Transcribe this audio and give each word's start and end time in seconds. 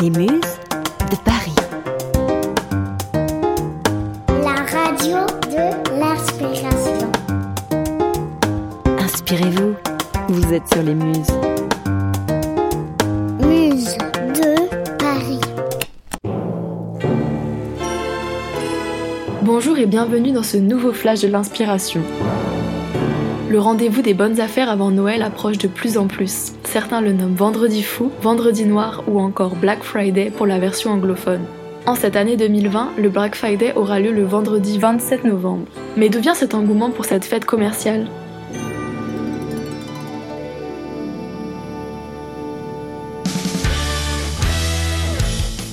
Les 0.00 0.08
Muses 0.08 0.40
de 1.10 1.16
Paris. 1.26 1.54
La 4.28 4.54
radio 4.64 5.26
de 5.50 5.98
l'inspiration. 6.00 7.12
Inspirez-vous, 8.98 9.74
vous 10.28 10.54
êtes 10.54 10.66
sur 10.72 10.82
les 10.82 10.94
Muses. 10.94 11.30
Muse 13.46 13.98
de 14.38 14.96
Paris. 14.96 15.40
Bonjour 19.42 19.76
et 19.76 19.86
bienvenue 19.86 20.32
dans 20.32 20.42
ce 20.42 20.56
nouveau 20.56 20.94
flash 20.94 21.20
de 21.20 21.28
l'inspiration. 21.28 22.00
Le 23.50 23.58
rendez-vous 23.58 24.00
des 24.00 24.14
bonnes 24.14 24.40
affaires 24.40 24.70
avant 24.70 24.92
Noël 24.92 25.22
approche 25.22 25.58
de 25.58 25.66
plus 25.66 25.98
en 25.98 26.06
plus. 26.06 26.52
Certains 26.62 27.00
le 27.00 27.12
nomment 27.12 27.34
Vendredi 27.34 27.82
fou, 27.82 28.12
Vendredi 28.22 28.64
noir 28.64 29.02
ou 29.08 29.18
encore 29.18 29.56
Black 29.56 29.82
Friday 29.82 30.30
pour 30.30 30.46
la 30.46 30.60
version 30.60 30.92
anglophone. 30.92 31.40
En 31.84 31.96
cette 31.96 32.14
année 32.14 32.36
2020, 32.36 32.90
le 32.96 33.08
Black 33.08 33.34
Friday 33.34 33.72
aura 33.74 33.98
lieu 33.98 34.12
le 34.12 34.22
vendredi 34.22 34.78
27 34.78 35.24
novembre. 35.24 35.66
Mais 35.96 36.08
d'où 36.08 36.20
vient 36.20 36.34
cet 36.34 36.54
engouement 36.54 36.90
pour 36.90 37.06
cette 37.06 37.24
fête 37.24 37.44
commerciale? 37.44 38.06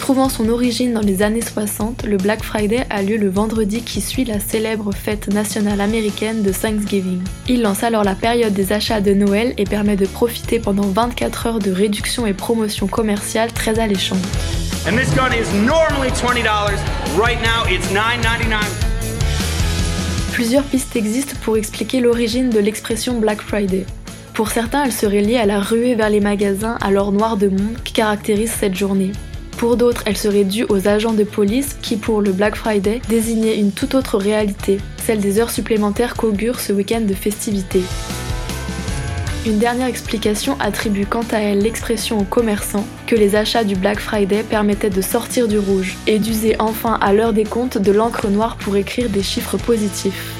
Trouvant 0.07 0.29
son 0.29 0.47
origine 0.47 0.93
dans 0.93 1.01
les 1.01 1.21
années 1.21 1.41
60, 1.41 2.05
le 2.05 2.15
Black 2.15 2.41
Friday 2.41 2.87
a 2.89 3.01
lieu 3.01 3.17
le 3.17 3.27
vendredi 3.27 3.81
qui 3.81 3.99
suit 3.99 4.23
la 4.23 4.39
célèbre 4.39 4.93
fête 4.93 5.27
nationale 5.27 5.81
américaine 5.81 6.43
de 6.43 6.53
Thanksgiving. 6.53 7.19
Il 7.49 7.61
lance 7.61 7.83
alors 7.83 8.05
la 8.05 8.15
période 8.15 8.53
des 8.53 8.71
achats 8.71 9.01
de 9.01 9.13
Noël 9.13 9.53
et 9.57 9.65
permet 9.65 9.97
de 9.97 10.05
profiter 10.05 10.59
pendant 10.59 10.87
24 10.87 11.47
heures 11.47 11.59
de 11.59 11.71
réductions 11.71 12.25
et 12.25 12.31
promotions 12.31 12.87
commerciales 12.87 13.51
très 13.51 13.79
alléchantes. 13.79 14.25
And 14.87 14.95
this 14.95 15.13
gun 15.13 15.33
is 15.33 15.51
normally 15.65 16.11
$20. 16.11 16.45
Right 17.19 17.41
now, 17.41 17.69
it's 17.69 17.91
$9.99. 17.91 18.61
Plusieurs 20.31 20.63
pistes 20.63 20.95
existent 20.95 21.35
pour 21.43 21.57
expliquer 21.57 21.99
l'origine 21.99 22.49
de 22.49 22.59
l'expression 22.59 23.19
Black 23.19 23.41
Friday. 23.41 23.85
Pour 24.33 24.51
certains, 24.51 24.85
elle 24.85 24.93
serait 24.93 25.19
liée 25.19 25.35
à 25.35 25.45
la 25.45 25.59
ruée 25.59 25.95
vers 25.95 26.09
les 26.09 26.21
magasins 26.21 26.77
à 26.79 26.91
l'or 26.91 27.11
noir 27.11 27.35
de 27.35 27.49
monde 27.49 27.75
qui 27.83 27.91
caractérise 27.91 28.51
cette 28.51 28.75
journée. 28.75 29.11
Pour 29.57 29.75
d'autres, 29.75 30.03
elle 30.05 30.17
serait 30.17 30.43
due 30.43 30.65
aux 30.69 30.87
agents 30.87 31.13
de 31.13 31.23
police 31.23 31.75
qui, 31.81 31.97
pour 31.97 32.21
le 32.21 32.31
Black 32.31 32.55
Friday, 32.55 33.01
désignaient 33.09 33.57
une 33.57 33.71
toute 33.71 33.95
autre 33.95 34.19
réalité, 34.19 34.77
celle 34.97 35.19
des 35.19 35.39
heures 35.39 35.49
supplémentaires 35.49 36.13
qu'augure 36.13 36.59
ce 36.59 36.73
week-end 36.73 37.01
de 37.01 37.15
festivités. 37.15 37.81
Une 39.47 39.57
dernière 39.57 39.87
explication 39.87 40.57
attribue 40.59 41.07
quant 41.07 41.25
à 41.31 41.39
elle 41.39 41.59
l'expression 41.59 42.19
aux 42.19 42.23
commerçants 42.23 42.85
que 43.07 43.15
les 43.15 43.35
achats 43.35 43.63
du 43.63 43.75
Black 43.75 43.99
Friday 43.99 44.43
permettaient 44.43 44.91
de 44.91 45.01
sortir 45.01 45.47
du 45.47 45.57
rouge 45.57 45.97
et 46.05 46.19
d'user 46.19 46.55
enfin 46.59 46.99
à 47.01 47.11
l'heure 47.11 47.33
des 47.33 47.45
comptes 47.45 47.79
de 47.79 47.91
l'encre 47.91 48.27
noire 48.27 48.57
pour 48.57 48.75
écrire 48.75 49.09
des 49.09 49.23
chiffres 49.23 49.57
positifs. 49.57 50.35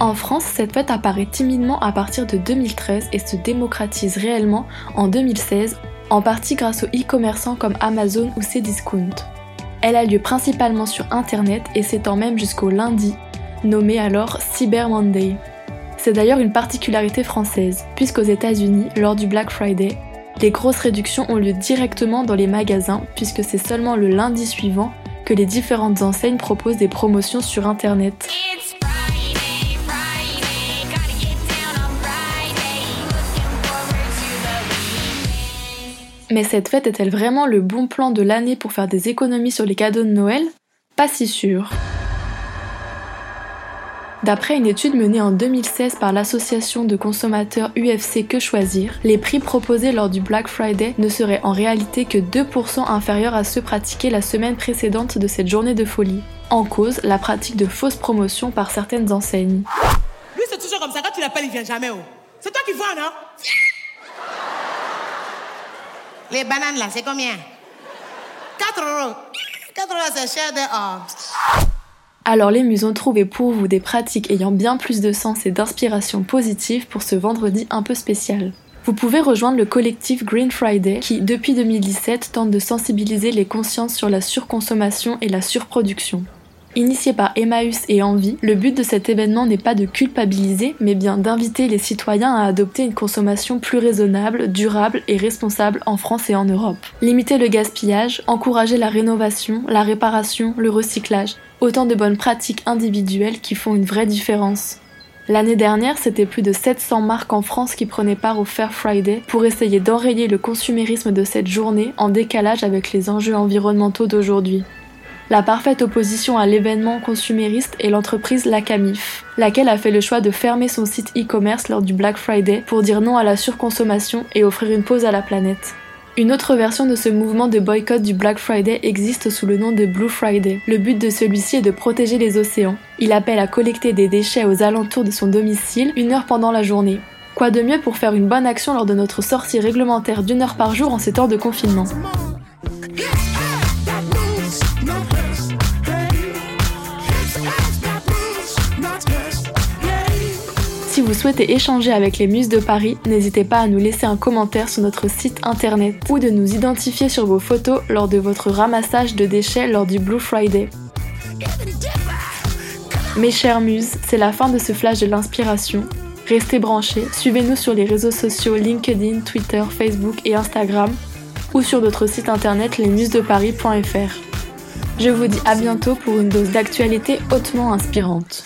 En 0.00 0.14
France, 0.14 0.44
cette 0.44 0.74
fête 0.74 0.90
apparaît 0.90 1.28
timidement 1.30 1.80
à 1.80 1.92
partir 1.92 2.26
de 2.26 2.36
2013 2.36 3.08
et 3.12 3.18
se 3.18 3.36
démocratise 3.36 4.18
réellement 4.18 4.66
en 4.94 5.08
2016, 5.08 5.78
en 6.10 6.20
partie 6.20 6.56
grâce 6.56 6.82
aux 6.82 6.88
e-commerçants 6.88 7.56
comme 7.56 7.74
Amazon 7.80 8.32
ou 8.36 8.42
Cdiscount. 8.42 9.14
Elle 9.80 9.96
a 9.96 10.04
lieu 10.04 10.18
principalement 10.18 10.84
sur 10.84 11.06
Internet 11.10 11.62
et 11.74 11.82
s'étend 11.82 12.16
même 12.16 12.38
jusqu'au 12.38 12.68
lundi, 12.68 13.14
nommé 13.64 13.98
alors 13.98 14.42
Cyber 14.42 14.90
Monday. 14.90 15.36
C'est 15.96 16.12
d'ailleurs 16.12 16.40
une 16.40 16.52
particularité 16.52 17.24
française, 17.24 17.86
puisqu'aux 17.96 18.22
États-Unis, 18.22 18.88
lors 18.96 19.16
du 19.16 19.26
Black 19.26 19.50
Friday, 19.50 19.96
les 20.40 20.50
grosses 20.50 20.78
réductions 20.78 21.30
ont 21.30 21.36
lieu 21.36 21.52
directement 21.52 22.24
dans 22.24 22.34
les 22.34 22.46
magasins, 22.46 23.02
puisque 23.14 23.44
c'est 23.44 23.58
seulement 23.58 23.96
le 23.96 24.08
lundi 24.08 24.46
suivant 24.46 24.92
que 25.24 25.34
les 25.34 25.46
différentes 25.46 26.02
enseignes 26.02 26.36
proposent 26.36 26.78
des 26.78 26.88
promotions 26.88 27.40
sur 27.40 27.66
Internet. 27.66 28.28
Mais 36.30 36.44
cette 36.44 36.68
fête 36.68 36.86
est-elle 36.86 37.10
vraiment 37.10 37.46
le 37.46 37.60
bon 37.60 37.86
plan 37.86 38.10
de 38.10 38.22
l'année 38.22 38.56
pour 38.56 38.72
faire 38.72 38.88
des 38.88 39.10
économies 39.10 39.50
sur 39.50 39.66
les 39.66 39.74
cadeaux 39.74 40.02
de 40.02 40.08
Noël? 40.08 40.42
Pas 40.96 41.06
si 41.06 41.26
sûr. 41.26 41.70
D'après 44.22 44.56
une 44.56 44.68
étude 44.68 44.94
menée 44.94 45.20
en 45.20 45.32
2016 45.32 45.96
par 45.96 46.12
l'association 46.12 46.84
de 46.84 46.94
consommateurs 46.94 47.72
UFC 47.76 48.24
Que 48.24 48.38
Choisir, 48.38 48.94
les 49.02 49.18
prix 49.18 49.40
proposés 49.40 49.90
lors 49.90 50.08
du 50.08 50.20
Black 50.20 50.46
Friday 50.46 50.94
ne 50.98 51.08
seraient 51.08 51.40
en 51.42 51.50
réalité 51.50 52.04
que 52.04 52.18
2% 52.18 52.88
inférieurs 52.88 53.34
à 53.34 53.42
ceux 53.42 53.62
pratiqués 53.62 54.10
la 54.10 54.22
semaine 54.22 54.56
précédente 54.56 55.18
de 55.18 55.26
cette 55.26 55.48
journée 55.48 55.74
de 55.74 55.84
folie. 55.84 56.22
En 56.50 56.62
cause, 56.62 57.00
la 57.02 57.18
pratique 57.18 57.56
de 57.56 57.66
fausses 57.66 57.96
promotions 57.96 58.52
par 58.52 58.70
certaines 58.70 59.10
enseignes. 59.10 59.64
Lui, 60.36 60.44
c'est 60.48 60.58
toujours 60.58 60.78
comme 60.78 60.92
ça. 60.92 61.00
Quand 61.02 61.12
tu 61.12 61.20
l'appelles, 61.20 61.46
il 61.46 61.50
vient 61.50 61.64
jamais. 61.64 61.90
Oh. 61.90 61.98
C'est 62.38 62.52
toi 62.52 62.62
qui 62.64 62.74
vois, 62.74 62.94
non? 62.96 63.10
Les 66.30 66.44
bananes, 66.44 66.78
là, 66.78 66.86
c'est 66.90 67.02
combien? 67.02 67.32
4 68.56 68.82
euros. 68.82 69.14
4 69.74 69.88
euros, 69.92 70.12
c'est 70.14 70.32
cher 70.32 70.52
de... 70.52 70.60
Oh. 70.72 70.98
Alors 72.24 72.52
les 72.52 72.62
muses 72.62 72.84
ont 72.84 72.92
trouvé 72.92 73.24
pour 73.24 73.50
vous 73.50 73.66
des 73.66 73.80
pratiques 73.80 74.30
ayant 74.30 74.52
bien 74.52 74.76
plus 74.76 75.00
de 75.00 75.12
sens 75.12 75.44
et 75.44 75.50
d'inspiration 75.50 76.22
positive 76.22 76.86
pour 76.86 77.02
ce 77.02 77.16
vendredi 77.16 77.66
un 77.70 77.82
peu 77.82 77.94
spécial. 77.94 78.52
Vous 78.84 78.92
pouvez 78.92 79.20
rejoindre 79.20 79.58
le 79.58 79.64
collectif 79.64 80.24
Green 80.24 80.50
Friday 80.50 81.00
qui, 81.00 81.20
depuis 81.20 81.54
2017, 81.54 82.30
tente 82.32 82.50
de 82.50 82.58
sensibiliser 82.58 83.30
les 83.30 83.44
consciences 83.44 83.94
sur 83.94 84.08
la 84.08 84.20
surconsommation 84.20 85.18
et 85.20 85.28
la 85.28 85.40
surproduction. 85.40 86.24
Initié 86.74 87.12
par 87.12 87.32
Emmaüs 87.36 87.84
et 87.90 88.02
Envie, 88.02 88.38
le 88.40 88.54
but 88.54 88.74
de 88.74 88.82
cet 88.82 89.10
événement 89.10 89.44
n'est 89.44 89.58
pas 89.58 89.74
de 89.74 89.84
culpabiliser, 89.84 90.74
mais 90.80 90.94
bien 90.94 91.18
d'inviter 91.18 91.68
les 91.68 91.76
citoyens 91.76 92.34
à 92.34 92.46
adopter 92.46 92.82
une 92.82 92.94
consommation 92.94 93.58
plus 93.58 93.76
raisonnable, 93.76 94.50
durable 94.50 95.02
et 95.06 95.18
responsable 95.18 95.82
en 95.84 95.98
France 95.98 96.30
et 96.30 96.34
en 96.34 96.46
Europe. 96.46 96.78
Limiter 97.02 97.36
le 97.36 97.48
gaspillage, 97.48 98.22
encourager 98.26 98.78
la 98.78 98.88
rénovation, 98.88 99.64
la 99.68 99.82
réparation, 99.82 100.54
le 100.56 100.70
recyclage, 100.70 101.34
autant 101.60 101.84
de 101.84 101.94
bonnes 101.94 102.16
pratiques 102.16 102.62
individuelles 102.64 103.40
qui 103.40 103.54
font 103.54 103.74
une 103.74 103.84
vraie 103.84 104.06
différence. 104.06 104.78
L'année 105.28 105.56
dernière, 105.56 105.98
c'était 105.98 106.26
plus 106.26 106.42
de 106.42 106.52
700 106.52 107.02
marques 107.02 107.34
en 107.34 107.42
France 107.42 107.74
qui 107.74 107.84
prenaient 107.84 108.16
part 108.16 108.40
au 108.40 108.46
Fair 108.46 108.72
Friday 108.72 109.22
pour 109.28 109.44
essayer 109.44 109.78
d'enrayer 109.78 110.26
le 110.26 110.38
consumérisme 110.38 111.12
de 111.12 111.22
cette 111.22 111.46
journée 111.46 111.92
en 111.98 112.08
décalage 112.08 112.64
avec 112.64 112.92
les 112.92 113.10
enjeux 113.10 113.36
environnementaux 113.36 114.06
d'aujourd'hui. 114.06 114.64
La 115.32 115.42
parfaite 115.42 115.80
opposition 115.80 116.36
à 116.36 116.44
l'événement 116.44 117.00
consumériste 117.00 117.74
est 117.80 117.88
l'entreprise 117.88 118.44
Lacamif, 118.44 119.24
laquelle 119.38 119.70
a 119.70 119.78
fait 119.78 119.90
le 119.90 120.02
choix 120.02 120.20
de 120.20 120.30
fermer 120.30 120.68
son 120.68 120.84
site 120.84 121.10
e-commerce 121.16 121.70
lors 121.70 121.80
du 121.80 121.94
Black 121.94 122.18
Friday 122.18 122.62
pour 122.66 122.82
dire 122.82 123.00
non 123.00 123.16
à 123.16 123.24
la 123.24 123.38
surconsommation 123.38 124.26
et 124.34 124.44
offrir 124.44 124.70
une 124.70 124.82
pause 124.82 125.06
à 125.06 125.10
la 125.10 125.22
planète. 125.22 125.74
Une 126.18 126.32
autre 126.32 126.54
version 126.54 126.84
de 126.84 126.94
ce 126.96 127.08
mouvement 127.08 127.48
de 127.48 127.60
boycott 127.60 128.02
du 128.02 128.12
Black 128.12 128.36
Friday 128.36 128.80
existe 128.82 129.30
sous 129.30 129.46
le 129.46 129.56
nom 129.56 129.72
de 129.72 129.86
Blue 129.86 130.10
Friday. 130.10 130.60
Le 130.68 130.76
but 130.76 130.98
de 130.98 131.08
celui-ci 131.08 131.56
est 131.56 131.62
de 131.62 131.70
protéger 131.70 132.18
les 132.18 132.36
océans. 132.36 132.76
Il 132.98 133.10
appelle 133.10 133.38
à 133.38 133.46
collecter 133.46 133.94
des 133.94 134.08
déchets 134.08 134.44
aux 134.44 134.62
alentours 134.62 135.04
de 135.04 135.10
son 135.10 135.28
domicile 135.28 135.94
une 135.96 136.12
heure 136.12 136.26
pendant 136.26 136.52
la 136.52 136.62
journée. 136.62 137.00
Quoi 137.36 137.50
de 137.50 137.62
mieux 137.62 137.80
pour 137.80 137.96
faire 137.96 138.12
une 138.12 138.28
bonne 138.28 138.44
action 138.44 138.74
lors 138.74 138.84
de 138.84 138.92
notre 138.92 139.22
sortie 139.22 139.60
réglementaire 139.60 140.24
d'une 140.24 140.42
heure 140.42 140.56
par 140.56 140.74
jour 140.74 140.92
en 140.92 140.98
ces 140.98 141.14
temps 141.14 141.26
de 141.26 141.38
confinement? 141.38 141.86
Si 150.92 151.00
vous 151.00 151.14
souhaitez 151.14 151.54
échanger 151.54 151.90
avec 151.90 152.18
les 152.18 152.26
Muses 152.26 152.50
de 152.50 152.58
Paris, 152.58 152.98
n'hésitez 153.06 153.44
pas 153.44 153.60
à 153.60 153.66
nous 153.66 153.78
laisser 153.78 154.04
un 154.04 154.18
commentaire 154.18 154.68
sur 154.68 154.82
notre 154.82 155.08
site 155.08 155.40
internet 155.42 155.94
ou 156.10 156.18
de 156.18 156.28
nous 156.28 156.54
identifier 156.54 157.08
sur 157.08 157.24
vos 157.24 157.38
photos 157.38 157.80
lors 157.88 158.08
de 158.08 158.18
votre 158.18 158.50
ramassage 158.50 159.14
de 159.14 159.24
déchets 159.24 159.68
lors 159.68 159.86
du 159.86 159.98
Blue 159.98 160.20
Friday. 160.20 160.68
Mes 163.16 163.30
chères 163.30 163.62
muses, 163.62 163.92
c'est 164.06 164.18
la 164.18 164.32
fin 164.32 164.50
de 164.50 164.58
ce 164.58 164.74
flash 164.74 165.00
de 165.00 165.06
l'inspiration. 165.06 165.84
Restez 166.28 166.58
branchés, 166.58 167.06
suivez-nous 167.10 167.56
sur 167.56 167.72
les 167.72 167.86
réseaux 167.86 168.10
sociaux 168.10 168.56
LinkedIn, 168.56 169.20
Twitter, 169.20 169.62
Facebook 169.70 170.16
et 170.26 170.34
Instagram 170.34 170.94
ou 171.54 171.62
sur 171.62 171.80
notre 171.80 172.06
site 172.06 172.28
internet 172.28 172.76
lesmusesdeparis.fr. 172.76 174.20
Je 175.00 175.08
vous 175.08 175.26
dis 175.26 175.40
à 175.46 175.54
bientôt 175.54 175.94
pour 175.94 176.20
une 176.20 176.28
dose 176.28 176.50
d'actualité 176.50 177.18
hautement 177.30 177.72
inspirante. 177.72 178.44